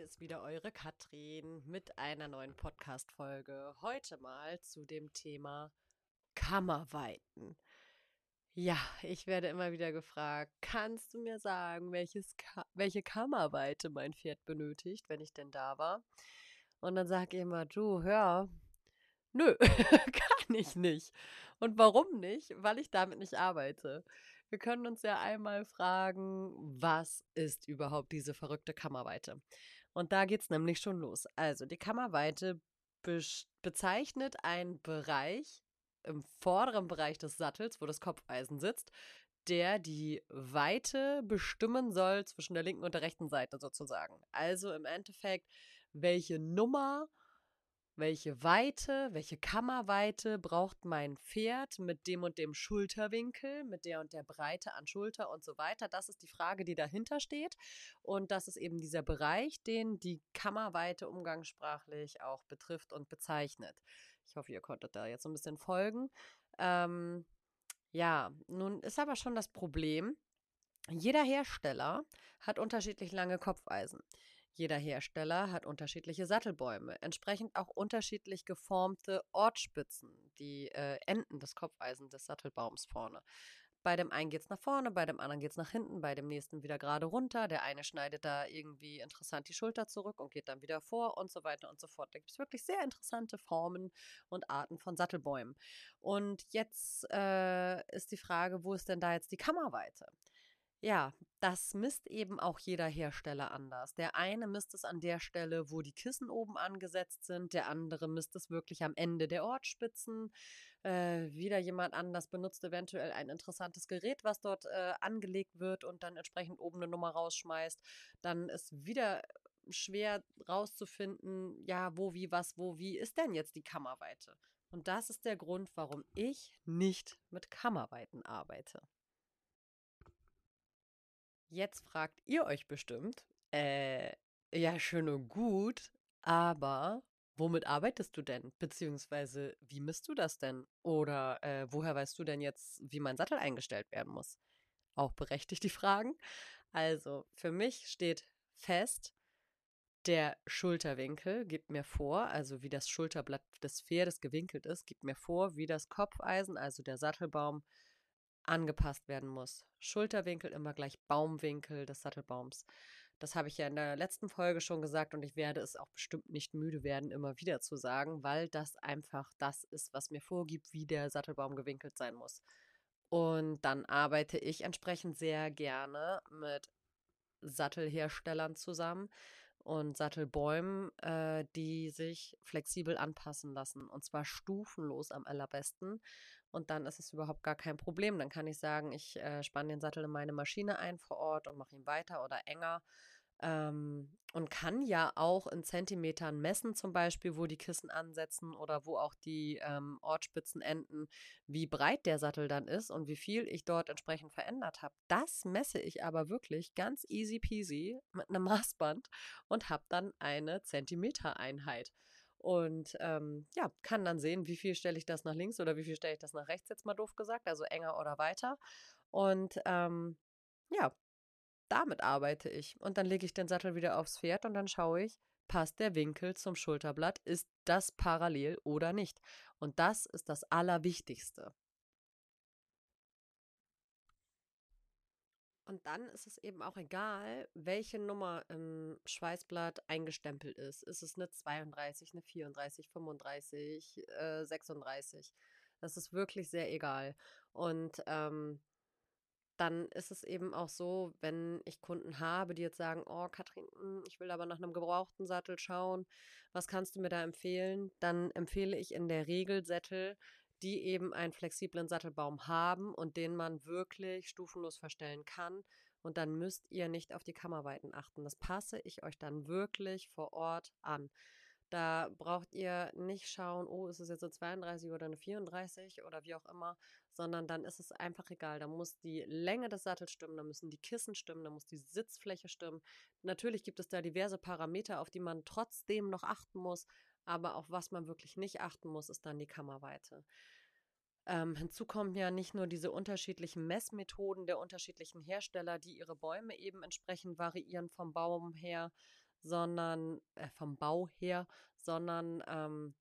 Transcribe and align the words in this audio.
hier 0.00 0.06
ist 0.06 0.20
wieder 0.20 0.40
eure 0.40 0.72
Katrin 0.72 1.62
mit 1.66 1.98
einer 1.98 2.26
neuen 2.26 2.56
Podcast-Folge. 2.56 3.74
Heute 3.82 4.16
mal 4.16 4.58
zu 4.62 4.86
dem 4.86 5.12
Thema 5.12 5.70
Kammerweiten. 6.34 7.54
Ja, 8.54 8.78
ich 9.02 9.26
werde 9.26 9.48
immer 9.48 9.72
wieder 9.72 9.92
gefragt, 9.92 10.50
kannst 10.62 11.12
du 11.12 11.18
mir 11.18 11.38
sagen, 11.38 11.92
welches 11.92 12.34
Ka 12.38 12.64
welche 12.72 13.02
Kammerweite 13.02 13.90
mein 13.90 14.14
Pferd 14.14 14.42
benötigt, 14.46 15.04
wenn 15.08 15.20
ich 15.20 15.34
denn 15.34 15.50
da 15.50 15.76
war? 15.76 16.02
Und 16.80 16.94
dann 16.94 17.06
sage 17.06 17.36
ich 17.36 17.42
immer, 17.42 17.66
du, 17.66 18.02
hör, 18.02 18.48
nö, 19.34 19.54
kann 19.60 20.54
ich 20.54 20.76
nicht. 20.76 21.12
Und 21.58 21.76
warum 21.76 22.20
nicht? 22.20 22.54
Weil 22.56 22.78
ich 22.78 22.90
damit 22.90 23.18
nicht 23.18 23.34
arbeite. 23.34 24.02
Wir 24.48 24.58
können 24.58 24.86
uns 24.86 25.02
ja 25.02 25.20
einmal 25.20 25.66
fragen, 25.66 26.54
was 26.80 27.22
ist 27.34 27.68
überhaupt 27.68 28.12
diese 28.12 28.32
verrückte 28.32 28.72
Kammerweite? 28.72 29.42
Und 29.92 30.12
da 30.12 30.24
geht 30.24 30.42
es 30.42 30.50
nämlich 30.50 30.80
schon 30.80 31.00
los. 31.00 31.26
Also 31.36 31.66
die 31.66 31.76
Kammerweite 31.76 32.60
be 33.02 33.20
bezeichnet 33.62 34.36
einen 34.42 34.80
Bereich 34.80 35.62
im 36.04 36.24
vorderen 36.40 36.88
Bereich 36.88 37.18
des 37.18 37.36
Sattels, 37.36 37.80
wo 37.80 37.86
das 37.86 38.00
Kopfeisen 38.00 38.58
sitzt, 38.58 38.90
der 39.48 39.78
die 39.78 40.22
Weite 40.28 41.22
bestimmen 41.24 41.92
soll 41.92 42.24
zwischen 42.24 42.54
der 42.54 42.62
linken 42.62 42.84
und 42.84 42.94
der 42.94 43.02
rechten 43.02 43.28
Seite 43.28 43.58
sozusagen. 43.58 44.14
Also 44.32 44.72
im 44.72 44.84
Endeffekt, 44.84 45.48
welche 45.92 46.38
Nummer 46.38 47.08
welche 48.00 48.42
Weite, 48.42 49.10
welche 49.12 49.36
Kammerweite 49.36 50.38
braucht 50.38 50.84
mein 50.84 51.16
Pferd 51.18 51.78
mit 51.78 52.06
dem 52.06 52.24
und 52.24 52.38
dem 52.38 52.54
Schulterwinkel, 52.54 53.64
mit 53.64 53.84
der 53.84 54.00
und 54.00 54.12
der 54.12 54.24
Breite 54.24 54.74
an 54.74 54.86
Schulter 54.86 55.30
und 55.30 55.44
so 55.44 55.56
weiter. 55.56 55.86
Das 55.88 56.08
ist 56.08 56.22
die 56.22 56.28
Frage, 56.28 56.64
die 56.64 56.74
dahinter 56.74 57.20
steht. 57.20 57.54
Und 58.02 58.30
das 58.30 58.48
ist 58.48 58.56
eben 58.56 58.80
dieser 58.80 59.02
Bereich, 59.02 59.62
den 59.62 60.00
die 60.00 60.20
Kammerweite 60.32 61.08
umgangssprachlich 61.08 62.20
auch 62.22 62.42
betrifft 62.44 62.92
und 62.92 63.08
bezeichnet. 63.08 63.76
Ich 64.26 64.36
hoffe, 64.36 64.52
ihr 64.52 64.60
konntet 64.60 64.96
da 64.96 65.06
jetzt 65.06 65.26
ein 65.26 65.32
bisschen 65.32 65.58
folgen. 65.58 66.10
Ähm, 66.58 67.24
ja, 67.92 68.30
nun 68.46 68.80
ist 68.80 68.98
aber 68.98 69.16
schon 69.16 69.34
das 69.34 69.48
Problem, 69.48 70.16
jeder 70.88 71.22
Hersteller 71.22 72.02
hat 72.40 72.58
unterschiedlich 72.58 73.12
lange 73.12 73.38
Kopfeisen. 73.38 74.00
Jeder 74.60 74.76
Hersteller 74.76 75.50
hat 75.52 75.64
unterschiedliche 75.64 76.26
Sattelbäume, 76.26 77.00
entsprechend 77.00 77.56
auch 77.56 77.68
unterschiedlich 77.68 78.44
geformte 78.44 79.22
Ortspitzen, 79.32 80.10
die 80.38 80.68
äh, 80.72 80.98
Enden 81.06 81.38
des 81.38 81.54
Kopfeisen 81.54 82.10
des 82.10 82.26
Sattelbaums 82.26 82.84
vorne. 82.84 83.22
Bei 83.82 83.96
dem 83.96 84.12
einen 84.12 84.28
geht 84.28 84.42
es 84.42 84.50
nach 84.50 84.58
vorne, 84.58 84.90
bei 84.90 85.06
dem 85.06 85.18
anderen 85.18 85.40
geht 85.40 85.52
es 85.52 85.56
nach 85.56 85.70
hinten, 85.70 86.02
bei 86.02 86.14
dem 86.14 86.28
nächsten 86.28 86.62
wieder 86.62 86.78
gerade 86.78 87.06
runter. 87.06 87.48
Der 87.48 87.62
eine 87.62 87.84
schneidet 87.84 88.26
da 88.26 88.44
irgendwie 88.48 89.00
interessant 89.00 89.48
die 89.48 89.54
Schulter 89.54 89.86
zurück 89.86 90.20
und 90.20 90.30
geht 90.30 90.48
dann 90.48 90.60
wieder 90.60 90.82
vor 90.82 91.16
und 91.16 91.30
so 91.30 91.42
weiter 91.42 91.70
und 91.70 91.80
so 91.80 91.88
fort. 91.88 92.14
Da 92.14 92.18
gibt 92.18 92.30
es 92.30 92.38
wirklich 92.38 92.62
sehr 92.62 92.84
interessante 92.84 93.38
Formen 93.38 93.90
und 94.28 94.50
Arten 94.50 94.76
von 94.76 94.94
Sattelbäumen. 94.94 95.56
Und 96.02 96.44
jetzt 96.50 97.10
äh, 97.10 97.96
ist 97.96 98.12
die 98.12 98.18
Frage, 98.18 98.62
wo 98.62 98.74
ist 98.74 98.90
denn 98.90 99.00
da 99.00 99.14
jetzt 99.14 99.32
die 99.32 99.38
Kammerweite? 99.38 100.04
Ja, 100.82 101.12
das 101.40 101.74
misst 101.74 102.06
eben 102.06 102.40
auch 102.40 102.58
jeder 102.58 102.86
Hersteller 102.86 103.50
anders. 103.50 103.94
Der 103.94 104.16
eine 104.16 104.46
misst 104.46 104.72
es 104.72 104.84
an 104.84 105.00
der 105.00 105.20
Stelle, 105.20 105.70
wo 105.70 105.82
die 105.82 105.92
Kissen 105.92 106.30
oben 106.30 106.56
angesetzt 106.56 107.24
sind, 107.24 107.52
der 107.52 107.68
andere 107.68 108.08
misst 108.08 108.34
es 108.34 108.50
wirklich 108.50 108.82
am 108.82 108.94
Ende 108.96 109.28
der 109.28 109.44
Ortspitzen. 109.44 110.32
Äh, 110.82 111.32
wieder 111.34 111.58
jemand 111.58 111.92
anders 111.92 112.28
benutzt 112.28 112.64
eventuell 112.64 113.12
ein 113.12 113.28
interessantes 113.28 113.88
Gerät, 113.88 114.24
was 114.24 114.40
dort 114.40 114.64
äh, 114.66 114.94
angelegt 115.02 115.58
wird 115.60 115.84
und 115.84 116.02
dann 116.02 116.16
entsprechend 116.16 116.58
oben 116.58 116.78
eine 116.78 116.90
Nummer 116.90 117.10
rausschmeißt. 117.10 117.78
Dann 118.22 118.48
ist 118.48 118.72
wieder 118.86 119.20
schwer 119.68 120.24
rauszufinden, 120.48 121.62
ja, 121.66 121.94
wo, 121.96 122.14
wie, 122.14 122.30
was, 122.30 122.56
wo, 122.56 122.78
wie 122.78 122.96
ist 122.96 123.18
denn 123.18 123.34
jetzt 123.34 123.54
die 123.54 123.62
Kammerweite? 123.62 124.34
Und 124.70 124.88
das 124.88 125.10
ist 125.10 125.26
der 125.26 125.36
Grund, 125.36 125.70
warum 125.74 126.04
ich 126.14 126.54
nicht 126.64 127.18
mit 127.30 127.50
Kammerweiten 127.50 128.24
arbeite. 128.24 128.80
Jetzt 131.52 131.80
fragt 131.80 132.22
ihr 132.26 132.44
euch 132.44 132.68
bestimmt, 132.68 133.24
äh, 133.52 134.12
ja, 134.54 134.78
schön 134.78 135.08
und 135.08 135.28
gut, 135.28 135.90
aber 136.22 137.02
womit 137.34 137.66
arbeitest 137.66 138.16
du 138.16 138.22
denn? 138.22 138.52
Beziehungsweise, 138.60 139.56
wie 139.60 139.80
misst 139.80 140.06
du 140.06 140.14
das 140.14 140.38
denn? 140.38 140.64
Oder 140.84 141.42
äh, 141.42 141.66
woher 141.72 141.96
weißt 141.96 142.16
du 142.20 142.22
denn 142.22 142.40
jetzt, 142.40 142.80
wie 142.84 143.00
mein 143.00 143.16
Sattel 143.16 143.36
eingestellt 143.36 143.90
werden 143.90 144.12
muss? 144.12 144.38
Auch 144.94 145.12
berechtigt 145.12 145.64
die 145.64 145.70
Fragen. 145.70 146.16
Also, 146.70 147.26
für 147.34 147.50
mich 147.50 147.88
steht 147.88 148.28
fest, 148.54 149.12
der 150.06 150.36
Schulterwinkel 150.46 151.46
gibt 151.46 151.68
mir 151.68 151.82
vor, 151.82 152.28
also 152.28 152.62
wie 152.62 152.70
das 152.70 152.88
Schulterblatt 152.88 153.42
des 153.60 153.82
Pferdes 153.82 154.20
gewinkelt 154.20 154.66
ist, 154.66 154.86
gibt 154.86 155.02
mir 155.02 155.16
vor, 155.16 155.56
wie 155.56 155.66
das 155.66 155.88
Kopfeisen, 155.88 156.56
also 156.56 156.84
der 156.84 156.96
Sattelbaum, 156.96 157.64
angepasst 158.50 159.08
werden 159.08 159.28
muss. 159.28 159.64
Schulterwinkel 159.78 160.52
immer 160.52 160.74
gleich 160.74 160.98
Baumwinkel 161.06 161.86
des 161.86 162.02
Sattelbaums. 162.02 162.66
Das 163.20 163.34
habe 163.34 163.48
ich 163.48 163.58
ja 163.58 163.66
in 163.66 163.76
der 163.76 163.96
letzten 163.96 164.28
Folge 164.28 164.60
schon 164.60 164.82
gesagt 164.82 165.14
und 165.14 165.22
ich 165.22 165.36
werde 165.36 165.60
es 165.60 165.76
auch 165.76 165.90
bestimmt 165.90 166.28
nicht 166.30 166.54
müde 166.54 166.82
werden, 166.82 167.10
immer 167.10 167.38
wieder 167.38 167.60
zu 167.60 167.76
sagen, 167.76 168.22
weil 168.22 168.48
das 168.48 168.76
einfach 168.78 169.30
das 169.38 169.64
ist, 169.64 169.92
was 169.92 170.10
mir 170.10 170.20
vorgibt, 170.20 170.72
wie 170.72 170.86
der 170.86 171.10
Sattelbaum 171.10 171.54
gewinkelt 171.54 171.96
sein 171.96 172.14
muss. 172.14 172.42
Und 173.10 173.60
dann 173.62 173.84
arbeite 173.86 174.38
ich 174.38 174.62
entsprechend 174.62 175.18
sehr 175.18 175.50
gerne 175.50 176.20
mit 176.30 176.70
Sattelherstellern 177.42 178.56
zusammen 178.56 179.10
und 179.58 179.96
Sattelbäumen, 179.96 180.90
äh, 180.98 181.44
die 181.54 181.90
sich 181.90 182.38
flexibel 182.42 182.96
anpassen 182.96 183.52
lassen. 183.52 183.88
Und 183.88 184.04
zwar 184.04 184.24
stufenlos 184.24 185.10
am 185.10 185.26
allerbesten. 185.26 186.00
Und 186.50 186.70
dann 186.70 186.86
ist 186.86 186.98
es 186.98 187.12
überhaupt 187.12 187.42
gar 187.42 187.54
kein 187.54 187.76
Problem. 187.76 188.18
Dann 188.18 188.28
kann 188.28 188.46
ich 188.46 188.58
sagen, 188.58 188.92
ich 188.92 189.16
äh, 189.16 189.42
spanne 189.42 189.74
den 189.74 189.80
Sattel 189.80 190.04
in 190.04 190.10
meine 190.10 190.32
Maschine 190.32 190.78
ein 190.78 190.98
vor 190.98 191.18
Ort 191.18 191.48
und 191.48 191.56
mache 191.56 191.76
ihn 191.76 191.86
weiter 191.86 192.24
oder 192.24 192.40
enger. 192.46 192.82
Ähm, 193.42 194.10
und 194.32 194.50
kann 194.50 194.82
ja 194.82 195.12
auch 195.16 195.46
in 195.46 195.64
Zentimetern 195.64 196.40
messen, 196.40 196.74
zum 196.74 196.92
Beispiel, 196.92 197.36
wo 197.36 197.46
die 197.46 197.56
Kissen 197.56 197.90
ansetzen 197.90 198.54
oder 198.54 198.86
wo 198.86 198.96
auch 198.96 199.14
die 199.14 199.58
ähm, 199.62 199.98
Ortspitzen 200.02 200.60
enden, 200.60 201.08
wie 201.46 201.66
breit 201.66 202.06
der 202.06 202.18
Sattel 202.18 202.46
dann 202.48 202.68
ist 202.68 202.90
und 202.90 203.08
wie 203.08 203.16
viel 203.16 203.48
ich 203.48 203.64
dort 203.64 203.88
entsprechend 203.88 204.32
verändert 204.32 204.82
habe. 204.82 204.94
Das 205.08 205.44
messe 205.44 205.80
ich 205.80 206.04
aber 206.04 206.28
wirklich 206.28 206.74
ganz 206.74 207.04
easy 207.08 207.40
peasy 207.40 207.98
mit 208.12 208.28
einem 208.28 208.42
Maßband 208.44 209.08
und 209.48 209.68
habe 209.70 209.84
dann 209.88 210.12
eine 210.18 210.62
Zentimetereinheit. 210.62 211.92
Und 212.40 212.96
ähm, 213.00 213.46
ja, 213.54 213.70
kann 213.82 214.04
dann 214.04 214.18
sehen, 214.18 214.46
wie 214.46 214.56
viel 214.56 214.74
stelle 214.74 214.96
ich 214.96 215.04
das 215.04 215.24
nach 215.24 215.34
links 215.34 215.60
oder 215.60 215.76
wie 215.76 215.84
viel 215.84 215.96
stelle 215.96 216.14
ich 216.14 216.18
das 216.18 216.32
nach 216.32 216.48
rechts, 216.48 216.70
jetzt 216.70 216.86
mal 216.86 216.94
doof 216.94 217.14
gesagt, 217.14 217.46
also 217.46 217.64
enger 217.64 217.98
oder 217.98 218.16
weiter. 218.16 218.58
Und 219.10 219.60
ähm, 219.66 220.16
ja, 220.70 220.92
damit 221.68 222.02
arbeite 222.02 222.48
ich. 222.48 222.80
Und 222.80 222.96
dann 222.96 223.06
lege 223.06 223.26
ich 223.26 223.34
den 223.34 223.48
Sattel 223.48 223.74
wieder 223.74 223.98
aufs 223.98 224.18
Pferd 224.18 224.46
und 224.46 224.54
dann 224.54 224.68
schaue 224.68 225.02
ich, 225.02 225.18
passt 225.48 225.80
der 225.80 225.94
Winkel 225.94 226.34
zum 226.34 226.56
Schulterblatt, 226.56 227.18
ist 227.24 227.46
das 227.64 227.92
parallel 227.92 228.56
oder 228.64 228.92
nicht. 228.92 229.20
Und 229.58 229.78
das 229.78 230.06
ist 230.06 230.28
das 230.28 230.44
Allerwichtigste. 230.44 231.52
Und 235.70 235.86
dann 235.86 236.08
ist 236.08 236.26
es 236.26 236.36
eben 236.38 236.62
auch 236.62 236.76
egal, 236.76 237.48
welche 237.54 238.00
Nummer 238.00 238.44
im 238.48 238.98
Schweißblatt 239.04 239.88
eingestempelt 239.88 240.58
ist. 240.58 240.82
Ist 240.82 241.04
es 241.04 241.16
eine 241.16 241.30
32, 241.30 242.12
eine 242.12 242.22
34, 242.22 242.88
35, 242.88 244.04
äh, 244.18 244.44
36? 244.46 245.32
Das 245.78 245.96
ist 245.96 246.12
wirklich 246.12 246.50
sehr 246.50 246.72
egal. 246.72 247.14
Und 247.52 248.02
ähm, 248.08 248.60
dann 249.58 249.86
ist 249.90 250.10
es 250.10 250.24
eben 250.24 250.54
auch 250.54 250.68
so, 250.68 251.14
wenn 251.20 251.60
ich 251.64 251.80
Kunden 251.80 252.18
habe, 252.18 252.56
die 252.56 252.62
jetzt 252.62 252.78
sagen, 252.78 253.04
oh 253.06 253.28
Katrin, 253.28 253.68
hm, 253.78 254.02
ich 254.08 254.18
will 254.18 254.32
aber 254.32 254.46
nach 254.46 254.58
einem 254.58 254.72
gebrauchten 254.72 255.28
Sattel 255.28 255.56
schauen, 255.56 256.04
was 256.52 256.66
kannst 256.66 256.96
du 256.96 257.00
mir 257.00 257.10
da 257.10 257.22
empfehlen? 257.22 257.92
Dann 258.00 258.32
empfehle 258.32 258.76
ich 258.76 258.92
in 258.92 259.06
der 259.06 259.28
Regel 259.28 259.64
Sättel, 259.64 260.16
die 260.62 260.82
eben 260.84 261.12
einen 261.12 261.32
flexiblen 261.32 261.88
Sattelbaum 261.88 262.46
haben 262.46 262.94
und 262.94 263.16
den 263.16 263.36
man 263.36 263.64
wirklich 263.64 264.28
stufenlos 264.28 264.76
verstellen 264.76 265.24
kann. 265.24 265.64
Und 266.02 266.16
dann 266.16 266.36
müsst 266.36 266.70
ihr 266.70 266.88
nicht 266.88 267.14
auf 267.14 267.24
die 267.24 267.34
Kammerweiten 267.34 267.94
achten. 267.94 268.24
Das 268.24 268.36
passe 268.36 268.80
ich 268.84 269.02
euch 269.02 269.18
dann 269.18 269.46
wirklich 269.46 270.08
vor 270.08 270.32
Ort 270.32 270.72
an. 270.82 271.10
Da 271.70 272.10
braucht 272.18 272.52
ihr 272.52 272.90
nicht 272.94 273.28
schauen, 273.28 273.68
oh, 273.68 273.86
ist 273.86 274.00
es 274.00 274.08
jetzt 274.08 274.24
eine 274.24 274.32
32 274.32 274.90
oder 274.90 275.06
eine 275.06 275.16
34 275.16 276.04
oder 276.04 276.24
wie 276.24 276.34
auch 276.34 276.44
immer, 276.46 276.76
sondern 277.12 277.46
dann 277.46 277.64
ist 277.64 277.78
es 277.78 277.92
einfach 277.92 278.28
egal. 278.30 278.58
Da 278.58 278.66
muss 278.66 278.98
die 278.98 279.20
Länge 279.20 279.68
des 279.68 279.84
Sattels 279.84 280.10
stimmen, 280.10 280.36
da 280.36 280.42
müssen 280.42 280.68
die 280.68 280.78
Kissen 280.78 281.14
stimmen, 281.14 281.44
da 281.44 281.50
muss 281.50 281.66
die 281.66 281.78
Sitzfläche 281.78 282.48
stimmen. 282.48 282.80
Natürlich 283.22 283.62
gibt 283.62 283.78
es 283.78 283.88
da 283.88 284.02
diverse 284.02 284.36
Parameter, 284.36 285.00
auf 285.00 285.10
die 285.10 285.20
man 285.20 285.44
trotzdem 285.44 286.10
noch 286.10 286.24
achten 286.24 286.58
muss, 286.58 286.86
aber 287.30 287.54
auf 287.54 287.70
was 287.70 287.92
man 287.92 288.08
wirklich 288.08 288.36
nicht 288.36 288.60
achten 288.60 288.88
muss, 288.88 289.08
ist 289.08 289.24
dann 289.24 289.38
die 289.38 289.46
Kammerweite. 289.46 290.24
Ähm, 291.26 291.54
hinzu 291.54 291.86
kommen 291.86 292.16
ja 292.16 292.32
nicht 292.32 292.54
nur 292.54 292.66
diese 292.66 292.90
unterschiedlichen 292.90 293.68
Messmethoden 293.68 294.46
der 294.46 294.58
unterschiedlichen 294.58 295.22
Hersteller, 295.22 295.78
die 295.78 295.96
ihre 295.96 296.16
Bäume 296.16 296.58
eben 296.58 296.82
entsprechend 296.82 297.38
variieren 297.38 297.88
vom 297.88 298.12
Baum 298.12 298.52
her, 298.52 298.90
sondern 299.42 300.20
äh, 300.34 300.48
vom 300.50 300.76
Bau 300.76 301.08
her, 301.18 301.46
sondern 301.76 302.42
ähm, 302.48 302.94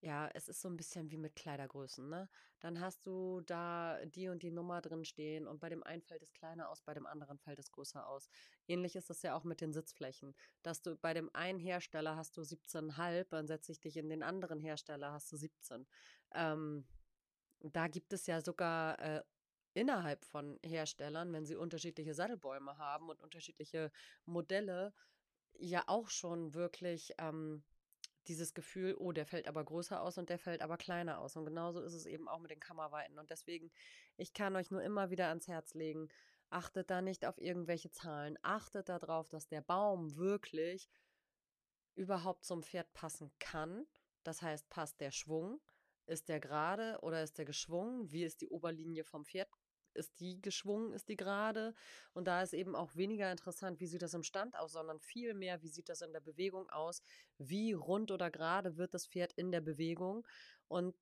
ja, 0.00 0.28
es 0.34 0.48
ist 0.48 0.60
so 0.60 0.68
ein 0.68 0.76
bisschen 0.76 1.10
wie 1.10 1.16
mit 1.16 1.34
Kleidergrößen, 1.36 2.08
ne? 2.08 2.28
Dann 2.60 2.80
hast 2.80 3.06
du 3.06 3.40
da 3.40 3.98
die 4.04 4.28
und 4.28 4.42
die 4.42 4.50
Nummer 4.50 4.80
drin 4.80 5.04
stehen 5.04 5.46
und 5.46 5.60
bei 5.60 5.68
dem 5.68 5.82
einen 5.82 6.02
fällt 6.02 6.22
es 6.22 6.32
kleiner 6.32 6.68
aus, 6.68 6.82
bei 6.82 6.94
dem 6.94 7.06
anderen 7.06 7.38
fällt 7.38 7.58
es 7.58 7.72
größer 7.72 8.06
aus. 8.06 8.28
Ähnlich 8.68 8.96
ist 8.96 9.10
das 9.10 9.22
ja 9.22 9.34
auch 9.34 9.44
mit 9.44 9.60
den 9.60 9.72
Sitzflächen, 9.72 10.34
dass 10.62 10.82
du 10.82 10.96
bei 10.96 11.14
dem 11.14 11.30
einen 11.34 11.58
Hersteller 11.58 12.16
hast 12.16 12.36
du 12.36 12.42
17,5, 12.42 13.26
dann 13.30 13.46
setze 13.46 13.72
ich 13.72 13.80
dich 13.80 13.96
in 13.96 14.08
den 14.08 14.22
anderen 14.22 14.60
Hersteller, 14.60 15.12
hast 15.12 15.32
du 15.32 15.36
17. 15.36 15.86
Ähm, 16.34 16.86
da 17.60 17.88
gibt 17.88 18.12
es 18.12 18.26
ja 18.26 18.40
sogar 18.40 18.98
äh, 19.00 19.22
innerhalb 19.74 20.24
von 20.24 20.58
Herstellern, 20.62 21.32
wenn 21.32 21.46
sie 21.46 21.56
unterschiedliche 21.56 22.14
Sattelbäume 22.14 22.78
haben 22.78 23.08
und 23.08 23.20
unterschiedliche 23.20 23.90
Modelle, 24.24 24.94
ja 25.58 25.84
auch 25.86 26.08
schon 26.08 26.54
wirklich 26.54 27.12
ähm, 27.18 27.62
dieses 28.28 28.54
Gefühl, 28.54 28.94
oh, 28.98 29.12
der 29.12 29.26
fällt 29.26 29.48
aber 29.48 29.64
größer 29.64 30.00
aus 30.00 30.18
und 30.18 30.30
der 30.30 30.38
fällt 30.38 30.62
aber 30.62 30.76
kleiner 30.76 31.18
aus. 31.18 31.36
Und 31.36 31.44
genauso 31.44 31.80
ist 31.82 31.94
es 31.94 32.06
eben 32.06 32.28
auch 32.28 32.38
mit 32.38 32.50
den 32.50 32.60
Kammerweiten. 32.60 33.18
Und 33.18 33.30
deswegen, 33.30 33.70
ich 34.16 34.32
kann 34.32 34.56
euch 34.56 34.70
nur 34.70 34.82
immer 34.82 35.10
wieder 35.10 35.28
ans 35.28 35.48
Herz 35.48 35.74
legen, 35.74 36.08
achtet 36.50 36.90
da 36.90 37.02
nicht 37.02 37.24
auf 37.24 37.38
irgendwelche 37.38 37.90
Zahlen. 37.90 38.38
Achtet 38.42 38.88
darauf, 38.88 39.28
dass 39.28 39.48
der 39.48 39.60
Baum 39.60 40.16
wirklich 40.16 40.88
überhaupt 41.94 42.44
zum 42.44 42.62
Pferd 42.62 42.92
passen 42.92 43.32
kann. 43.38 43.86
Das 44.22 44.42
heißt, 44.42 44.68
passt 44.70 45.00
der 45.00 45.10
Schwung? 45.10 45.60
Ist 46.06 46.28
der 46.28 46.40
gerade 46.40 46.98
oder 47.02 47.22
ist 47.22 47.38
der 47.38 47.44
geschwungen? 47.44 48.10
Wie 48.12 48.24
ist 48.24 48.40
die 48.40 48.48
Oberlinie 48.48 49.04
vom 49.04 49.24
Pferd 49.24 49.48
ist 49.96 50.20
die 50.20 50.40
geschwungen, 50.40 50.92
ist 50.92 51.08
die 51.08 51.16
gerade. 51.16 51.74
Und 52.12 52.26
da 52.26 52.42
ist 52.42 52.54
eben 52.54 52.76
auch 52.76 52.94
weniger 52.94 53.30
interessant, 53.30 53.80
wie 53.80 53.86
sieht 53.86 54.02
das 54.02 54.14
im 54.14 54.22
Stand 54.22 54.56
aus, 54.56 54.72
sondern 54.72 55.00
viel 55.00 55.34
mehr, 55.34 55.62
wie 55.62 55.68
sieht 55.68 55.88
das 55.88 56.02
in 56.02 56.12
der 56.12 56.20
Bewegung 56.20 56.68
aus, 56.70 57.02
wie 57.38 57.72
rund 57.72 58.10
oder 58.10 58.30
gerade 58.30 58.76
wird 58.76 58.94
das 58.94 59.06
Pferd 59.06 59.32
in 59.32 59.50
der 59.50 59.60
Bewegung. 59.60 60.26
Und 60.68 60.94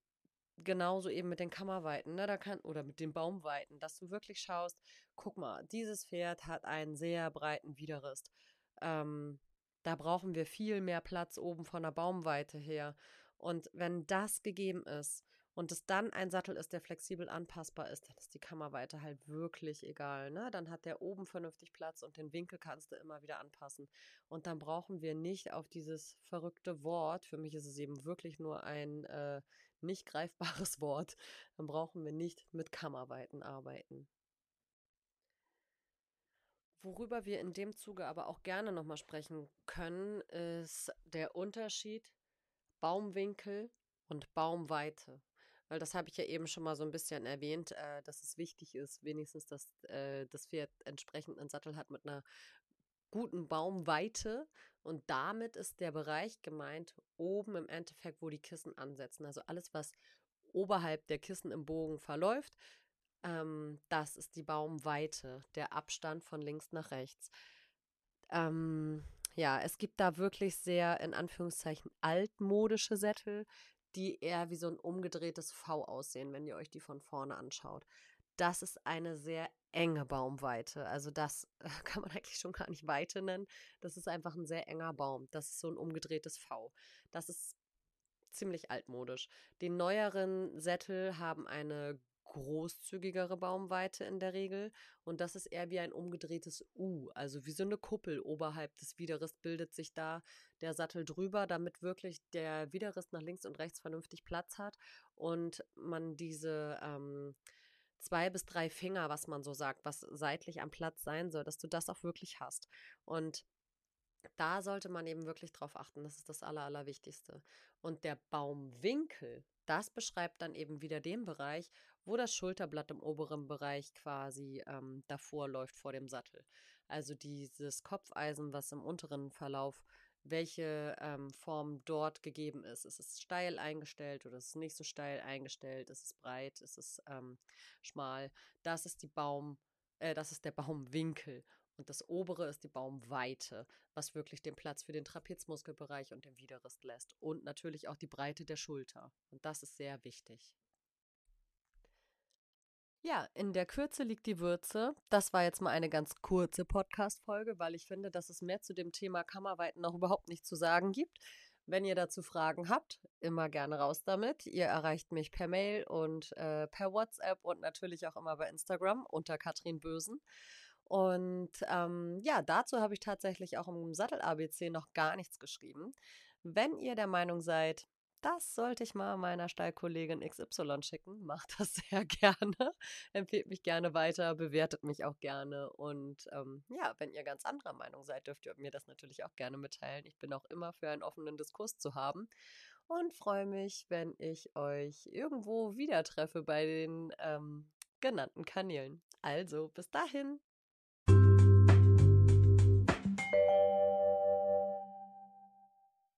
genauso 0.58 1.08
eben 1.08 1.28
mit 1.28 1.40
den 1.40 1.50
Kammerweiten, 1.50 2.14
ne, 2.14 2.26
da 2.26 2.36
kann, 2.36 2.60
oder 2.60 2.82
mit 2.82 3.00
den 3.00 3.12
Baumweiten, 3.12 3.78
dass 3.80 3.98
du 3.98 4.10
wirklich 4.10 4.40
schaust, 4.40 4.78
guck 5.16 5.36
mal, 5.36 5.64
dieses 5.66 6.04
Pferd 6.04 6.46
hat 6.46 6.64
einen 6.64 6.96
sehr 6.96 7.30
breiten 7.30 7.76
Widerrist. 7.76 8.30
Ähm, 8.80 9.38
da 9.82 9.96
brauchen 9.96 10.34
wir 10.34 10.46
viel 10.46 10.80
mehr 10.80 11.00
Platz 11.00 11.38
oben 11.38 11.64
von 11.64 11.82
der 11.82 11.90
Baumweite 11.90 12.58
her. 12.58 12.96
Und 13.36 13.68
wenn 13.72 14.06
das 14.06 14.42
gegeben 14.42 14.84
ist 14.84 15.24
und 15.54 15.70
es 15.70 15.86
dann 15.86 16.12
ein 16.12 16.30
Sattel 16.30 16.56
ist, 16.56 16.72
der 16.72 16.80
flexibel 16.80 17.28
anpassbar 17.28 17.90
ist, 17.90 18.08
dann 18.08 18.16
ist 18.16 18.34
die 18.34 18.40
Kammerweite 18.40 19.02
halt 19.02 19.26
wirklich 19.28 19.86
egal. 19.86 20.30
Ne? 20.30 20.50
Dann 20.50 20.68
hat 20.68 20.84
der 20.84 21.00
oben 21.00 21.26
vernünftig 21.26 21.72
Platz 21.72 22.02
und 22.02 22.16
den 22.16 22.32
Winkel 22.32 22.58
kannst 22.58 22.90
du 22.90 22.96
immer 22.96 23.22
wieder 23.22 23.38
anpassen. 23.38 23.88
Und 24.28 24.46
dann 24.46 24.58
brauchen 24.58 25.00
wir 25.00 25.14
nicht 25.14 25.52
auf 25.52 25.68
dieses 25.68 26.16
verrückte 26.24 26.82
Wort, 26.82 27.24
für 27.24 27.36
mich 27.36 27.54
ist 27.54 27.66
es 27.66 27.78
eben 27.78 28.04
wirklich 28.04 28.40
nur 28.40 28.64
ein 28.64 29.04
äh, 29.04 29.42
nicht 29.80 30.06
greifbares 30.06 30.80
Wort, 30.80 31.16
dann 31.56 31.66
brauchen 31.66 32.04
wir 32.04 32.12
nicht 32.12 32.46
mit 32.52 32.72
Kammerweiten 32.72 33.42
arbeiten. 33.42 34.08
Worüber 36.82 37.24
wir 37.24 37.40
in 37.40 37.54
dem 37.54 37.74
Zuge 37.74 38.06
aber 38.06 38.26
auch 38.26 38.42
gerne 38.42 38.70
nochmal 38.72 38.98
sprechen 38.98 39.48
können, 39.64 40.20
ist 40.22 40.92
der 41.04 41.34
Unterschied 41.34 42.10
Baumwinkel 42.80 43.70
und 44.08 44.34
Baumweite. 44.34 45.22
Weil 45.68 45.78
das 45.78 45.94
habe 45.94 46.08
ich 46.08 46.16
ja 46.16 46.24
eben 46.24 46.46
schon 46.46 46.62
mal 46.62 46.76
so 46.76 46.84
ein 46.84 46.90
bisschen 46.90 47.26
erwähnt, 47.26 47.72
äh, 47.72 48.02
dass 48.02 48.22
es 48.22 48.36
wichtig 48.38 48.74
ist, 48.74 49.02
wenigstens, 49.02 49.46
dass 49.46 49.82
äh, 49.84 50.26
das 50.26 50.46
Pferd 50.46 50.70
entsprechend 50.84 51.38
einen 51.38 51.48
Sattel 51.48 51.76
hat 51.76 51.90
mit 51.90 52.06
einer 52.06 52.22
guten 53.10 53.48
Baumweite. 53.48 54.46
Und 54.82 55.02
damit 55.08 55.56
ist 55.56 55.80
der 55.80 55.92
Bereich 55.92 56.42
gemeint, 56.42 56.94
oben 57.16 57.56
im 57.56 57.68
Endeffekt, 57.68 58.20
wo 58.20 58.28
die 58.28 58.38
Kissen 58.38 58.76
ansetzen. 58.76 59.24
Also 59.24 59.40
alles, 59.46 59.72
was 59.72 59.92
oberhalb 60.52 61.06
der 61.06 61.18
Kissen 61.18 61.50
im 61.50 61.64
Bogen 61.64 61.98
verläuft, 61.98 62.56
ähm, 63.22 63.80
das 63.88 64.16
ist 64.16 64.36
die 64.36 64.42
Baumweite, 64.42 65.44
der 65.54 65.72
Abstand 65.72 66.24
von 66.24 66.42
links 66.42 66.72
nach 66.72 66.90
rechts. 66.90 67.30
Ähm, 68.30 69.02
ja, 69.36 69.60
es 69.60 69.78
gibt 69.78 69.98
da 69.98 70.16
wirklich 70.16 70.56
sehr, 70.56 71.00
in 71.00 71.14
Anführungszeichen, 71.14 71.90
altmodische 72.00 72.96
Sättel, 72.96 73.46
die 73.96 74.18
eher 74.20 74.50
wie 74.50 74.56
so 74.56 74.68
ein 74.68 74.78
umgedrehtes 74.78 75.52
V 75.52 75.84
aussehen, 75.84 76.32
wenn 76.32 76.46
ihr 76.46 76.56
euch 76.56 76.70
die 76.70 76.80
von 76.80 77.00
vorne 77.00 77.36
anschaut. 77.36 77.84
Das 78.36 78.62
ist 78.62 78.84
eine 78.86 79.16
sehr 79.16 79.48
enge 79.72 80.04
Baumweite. 80.04 80.86
Also 80.86 81.10
das 81.10 81.46
kann 81.84 82.02
man 82.02 82.10
eigentlich 82.12 82.38
schon 82.38 82.52
gar 82.52 82.68
nicht 82.68 82.86
Weite 82.86 83.22
nennen. 83.22 83.46
Das 83.80 83.96
ist 83.96 84.08
einfach 84.08 84.34
ein 84.34 84.46
sehr 84.46 84.68
enger 84.68 84.92
Baum. 84.92 85.28
Das 85.30 85.50
ist 85.50 85.60
so 85.60 85.68
ein 85.68 85.76
umgedrehtes 85.76 86.38
V. 86.38 86.72
Das 87.10 87.28
ist 87.28 87.56
ziemlich 88.30 88.70
altmodisch. 88.70 89.28
Die 89.60 89.70
neueren 89.70 90.58
Sättel 90.60 91.18
haben 91.18 91.46
eine 91.46 92.00
großzügigere 92.34 93.36
Baumweite 93.36 94.04
in 94.04 94.18
der 94.18 94.32
Regel. 94.32 94.72
Und 95.04 95.20
das 95.20 95.36
ist 95.36 95.46
eher 95.46 95.70
wie 95.70 95.78
ein 95.78 95.92
umgedrehtes 95.92 96.64
U, 96.74 97.08
also 97.14 97.46
wie 97.46 97.52
so 97.52 97.62
eine 97.62 97.78
Kuppel 97.78 98.20
oberhalb 98.20 98.76
des 98.76 98.98
Widerrists 98.98 99.38
bildet 99.40 99.72
sich 99.72 99.94
da 99.94 100.22
der 100.60 100.74
Sattel 100.74 101.04
drüber, 101.04 101.46
damit 101.46 101.82
wirklich 101.82 102.20
der 102.32 102.72
Widerrist 102.72 103.12
nach 103.12 103.22
links 103.22 103.46
und 103.46 103.58
rechts 103.58 103.78
vernünftig 103.78 104.24
Platz 104.24 104.58
hat 104.58 104.76
und 105.14 105.64
man 105.76 106.16
diese 106.16 106.78
ähm, 106.82 107.36
zwei 108.00 108.30
bis 108.30 108.44
drei 108.44 108.68
Finger, 108.68 109.08
was 109.08 109.28
man 109.28 109.44
so 109.44 109.54
sagt, 109.54 109.84
was 109.84 110.00
seitlich 110.00 110.60
am 110.60 110.70
Platz 110.70 111.04
sein 111.04 111.30
soll, 111.30 111.44
dass 111.44 111.58
du 111.58 111.68
das 111.68 111.88
auch 111.88 112.02
wirklich 112.02 112.40
hast. 112.40 112.68
Und 113.04 113.44
da 114.36 114.62
sollte 114.62 114.88
man 114.88 115.06
eben 115.06 115.26
wirklich 115.26 115.52
drauf 115.52 115.76
achten. 115.76 116.04
Das 116.04 116.16
ist 116.16 116.28
das 116.28 116.42
Aller, 116.42 116.62
Allerwichtigste. 116.62 117.42
Und 117.80 118.04
der 118.04 118.18
Baumwinkel, 118.30 119.44
das 119.66 119.90
beschreibt 119.90 120.42
dann 120.42 120.54
eben 120.54 120.82
wieder 120.82 121.00
den 121.00 121.24
Bereich, 121.24 121.70
wo 122.04 122.16
das 122.16 122.34
Schulterblatt 122.34 122.90
im 122.90 123.00
oberen 123.00 123.46
Bereich 123.46 123.94
quasi 123.94 124.62
ähm, 124.66 125.02
davor 125.06 125.48
läuft 125.48 125.76
vor 125.76 125.92
dem 125.92 126.08
Sattel. 126.08 126.44
Also 126.86 127.14
dieses 127.14 127.82
Kopfeisen, 127.82 128.52
was 128.52 128.72
im 128.72 128.82
unteren 128.82 129.30
Verlauf, 129.30 129.82
welche 130.22 130.96
ähm, 131.00 131.30
Form 131.32 131.84
dort 131.84 132.22
gegeben 132.22 132.64
ist. 132.64 132.84
Ist 132.84 133.00
es 133.00 133.20
steil 133.20 133.58
eingestellt 133.58 134.24
oder 134.26 134.38
ist 134.38 134.48
es 134.48 134.54
nicht 134.54 134.76
so 134.76 134.84
steil 134.84 135.20
eingestellt? 135.20 135.90
Ist 135.90 136.04
es 136.04 136.14
breit? 136.14 136.60
Ist 136.60 136.78
es 136.78 137.02
ähm, 137.06 137.38
schmal? 137.82 138.30
Das 138.62 138.86
ist 138.86 139.02
die 139.02 139.08
Baum, 139.08 139.58
äh, 139.98 140.14
das 140.14 140.32
ist 140.32 140.44
der 140.44 140.52
Baumwinkel. 140.52 141.44
Und 141.76 141.88
das 141.88 142.08
obere 142.08 142.48
ist 142.48 142.62
die 142.64 142.68
Baumweite, 142.68 143.66
was 143.94 144.14
wirklich 144.14 144.42
den 144.42 144.54
Platz 144.54 144.82
für 144.82 144.92
den 144.92 145.04
Trapezmuskelbereich 145.04 146.12
und 146.12 146.24
den 146.24 146.38
Widerrist 146.38 146.84
lässt. 146.84 147.14
Und 147.20 147.44
natürlich 147.44 147.88
auch 147.88 147.96
die 147.96 148.06
Breite 148.06 148.44
der 148.44 148.56
Schulter. 148.56 149.12
Und 149.30 149.44
das 149.44 149.62
ist 149.62 149.76
sehr 149.76 150.02
wichtig. 150.04 150.54
Ja, 153.06 153.28
in 153.34 153.52
der 153.52 153.66
Kürze 153.66 154.02
liegt 154.02 154.24
die 154.24 154.38
Würze. 154.38 154.96
Das 155.10 155.34
war 155.34 155.42
jetzt 155.42 155.60
mal 155.60 155.68
eine 155.70 155.90
ganz 155.90 156.14
kurze 156.22 156.64
Podcast-Folge, 156.64 157.58
weil 157.58 157.74
ich 157.74 157.86
finde, 157.86 158.10
dass 158.10 158.30
es 158.30 158.40
mehr 158.40 158.62
zu 158.62 158.72
dem 158.72 158.92
Thema 158.92 159.24
Kammerweiten 159.24 159.82
noch 159.82 159.94
überhaupt 159.94 160.28
nicht 160.28 160.46
zu 160.46 160.56
sagen 160.56 160.90
gibt. 160.92 161.18
Wenn 161.66 161.84
ihr 161.84 161.94
dazu 161.94 162.22
Fragen 162.22 162.70
habt, 162.70 163.00
immer 163.20 163.50
gerne 163.50 163.78
raus 163.78 164.04
damit. 164.04 164.46
Ihr 164.46 164.64
erreicht 164.64 165.12
mich 165.12 165.30
per 165.32 165.48
Mail 165.48 165.84
und 165.84 166.32
äh, 166.38 166.66
per 166.68 166.94
WhatsApp 166.94 167.38
und 167.42 167.60
natürlich 167.60 168.06
auch 168.06 168.16
immer 168.16 168.38
bei 168.38 168.48
Instagram 168.48 169.04
unter 169.06 169.36
Katrin 169.36 169.80
Bösen. 169.80 170.22
Und 170.84 171.52
ähm, 171.68 172.20
ja, 172.22 172.42
dazu 172.42 172.80
habe 172.80 172.94
ich 172.94 173.00
tatsächlich 173.00 173.58
auch 173.58 173.68
im 173.68 173.94
Sattel-ABC 173.94 174.70
noch 174.70 174.92
gar 174.92 175.16
nichts 175.16 175.38
geschrieben. 175.38 175.92
Wenn 176.42 176.78
ihr 176.78 176.94
der 176.94 177.06
Meinung 177.06 177.40
seid, 177.40 177.86
das 178.24 178.54
sollte 178.54 178.82
ich 178.82 178.94
mal 178.94 179.18
meiner 179.18 179.50
Stallkollegin 179.50 180.26
XY 180.26 180.82
schicken, 180.82 181.22
macht 181.24 181.54
das 181.58 181.74
sehr 181.74 182.04
gerne, 182.06 182.74
empfehlt 183.12 183.48
mich 183.48 183.62
gerne 183.62 183.92
weiter, 183.92 184.34
bewertet 184.34 184.82
mich 184.82 185.04
auch 185.04 185.18
gerne. 185.20 185.70
Und 185.74 186.26
ähm, 186.32 186.64
ja, 186.68 186.94
wenn 186.98 187.12
ihr 187.12 187.22
ganz 187.22 187.44
anderer 187.44 187.74
Meinung 187.74 188.04
seid, 188.04 188.26
dürft 188.26 188.46
ihr 188.46 188.54
mir 188.56 188.70
das 188.70 188.86
natürlich 188.86 189.24
auch 189.24 189.34
gerne 189.36 189.58
mitteilen. 189.58 190.06
Ich 190.06 190.16
bin 190.16 190.32
auch 190.32 190.46
immer 190.46 190.72
für 190.72 190.88
einen 190.88 191.02
offenen 191.02 191.36
Diskurs 191.36 191.76
zu 191.76 191.94
haben 191.94 192.28
und 192.86 193.12
freue 193.12 193.44
mich, 193.46 193.84
wenn 193.88 194.14
ich 194.18 194.54
euch 194.56 195.06
irgendwo 195.12 195.76
wieder 195.76 196.02
treffe 196.02 196.42
bei 196.42 196.64
den 196.64 197.12
ähm, 197.18 197.70
genannten 198.00 198.44
Kanälen. 198.46 199.02
Also, 199.20 199.68
bis 199.68 199.90
dahin. 199.90 200.40